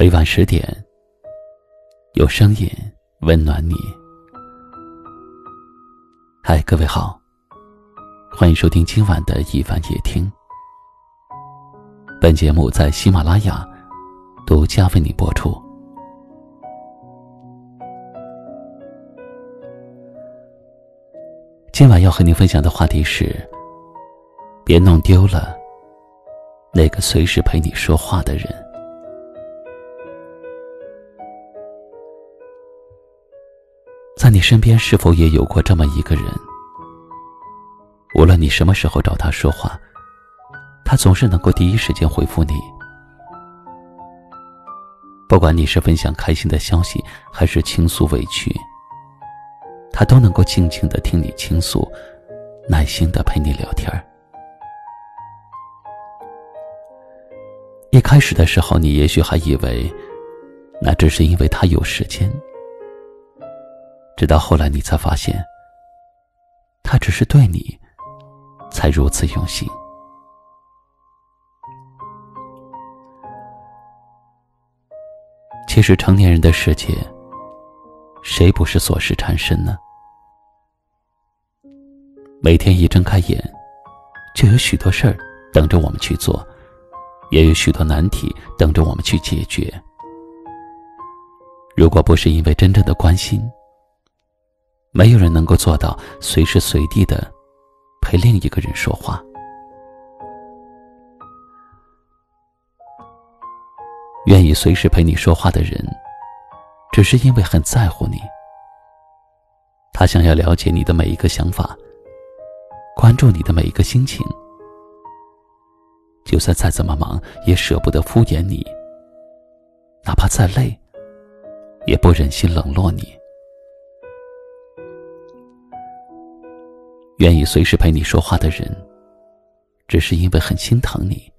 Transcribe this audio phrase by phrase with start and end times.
[0.00, 0.66] 每晚十点，
[2.14, 2.66] 有声音
[3.20, 3.74] 温暖你。
[6.42, 7.20] 嗨，各位好，
[8.34, 10.26] 欢迎收听今晚的一晚夜听。
[12.18, 13.62] 本节目在喜马拉雅
[14.46, 15.54] 独家为你播出。
[21.74, 23.36] 今晚要和您分享的话题是：
[24.64, 25.54] 别弄丢了
[26.72, 28.59] 那个随时陪你说话的人。
[34.30, 36.24] 你身边，是否也有过这么一个人？
[38.14, 39.78] 无论你什么时候找他说话，
[40.84, 42.54] 他总是能够第一时间回复你。
[45.28, 48.54] 不管你是分享开心的消息，还是倾诉委屈。
[49.92, 51.86] 他都能够静静的听你倾诉，
[52.68, 53.90] 耐心的陪你聊天。
[57.90, 59.92] 一开始的时候，你也许还以为，
[60.80, 62.30] 那只是因为他有时间。
[64.20, 65.42] 直到后来，你才发现，
[66.82, 67.80] 他只是对你，
[68.70, 69.66] 才如此用心。
[75.66, 76.88] 其实，成年人的世界，
[78.22, 79.74] 谁不是琐事缠身呢？
[82.42, 83.42] 每天一睁开眼，
[84.34, 85.16] 就有许多事儿
[85.50, 86.46] 等着我们去做，
[87.30, 89.72] 也有许多难题等着我们去解决。
[91.74, 93.40] 如果不是因为真正的关心，
[94.92, 97.32] 没有人能够做到随时随地的
[98.02, 99.22] 陪另一个人说话。
[104.26, 105.72] 愿意随时陪你说话的人，
[106.92, 108.18] 只是因为很在乎你，
[109.92, 111.76] 他想要了解你的每一个想法。
[112.96, 114.26] 关注你的每一个心情，
[116.24, 118.62] 就算再怎么忙，也舍不得敷衍你；
[120.04, 120.78] 哪怕再累，
[121.86, 123.19] 也不忍心冷落你。
[127.20, 128.74] 愿意随时陪你说话的人，
[129.86, 131.30] 只是因为很心疼你。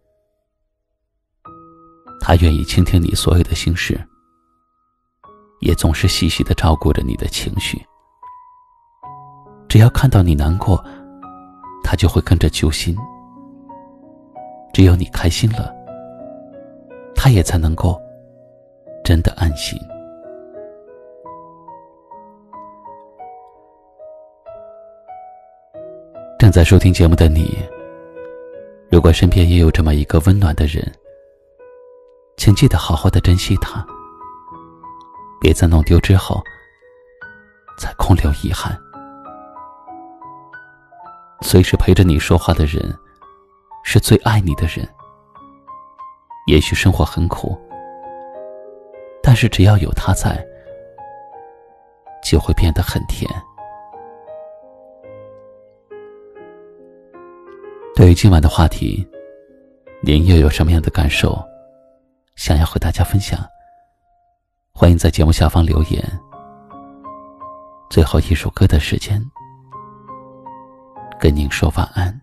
[2.21, 3.99] 他愿意倾听你所有的心事，
[5.61, 7.83] 也总是细细的照顾着你的情绪。
[9.67, 10.85] 只要看到你难过，
[11.83, 12.95] 他就会跟着揪心，
[14.71, 15.73] 只有你开心了，
[17.15, 17.99] 他也才能够
[19.03, 19.79] 真的安心。
[26.51, 27.57] 正在收听节目的你，
[28.89, 30.85] 如果身边也有这么一个温暖的人，
[32.35, 33.88] 请记得好好的珍惜他，
[35.40, 36.44] 别在弄丢之后
[37.78, 38.78] 再空留遗憾。
[41.40, 42.94] 随时陪着你说话的人，
[43.85, 44.85] 是最爱你的人。
[46.47, 47.57] 也许生活很苦，
[49.23, 50.45] 但是只要有他在，
[52.22, 53.25] 就会变得很甜。
[58.11, 59.07] 于今晚的话题，
[60.01, 61.41] 您又有什么样的感受，
[62.35, 63.39] 想要和大家分享？
[64.73, 66.03] 欢迎在节目下方留言。
[67.89, 69.23] 最后一首歌的时间。
[71.22, 72.22] 跟您说晚安。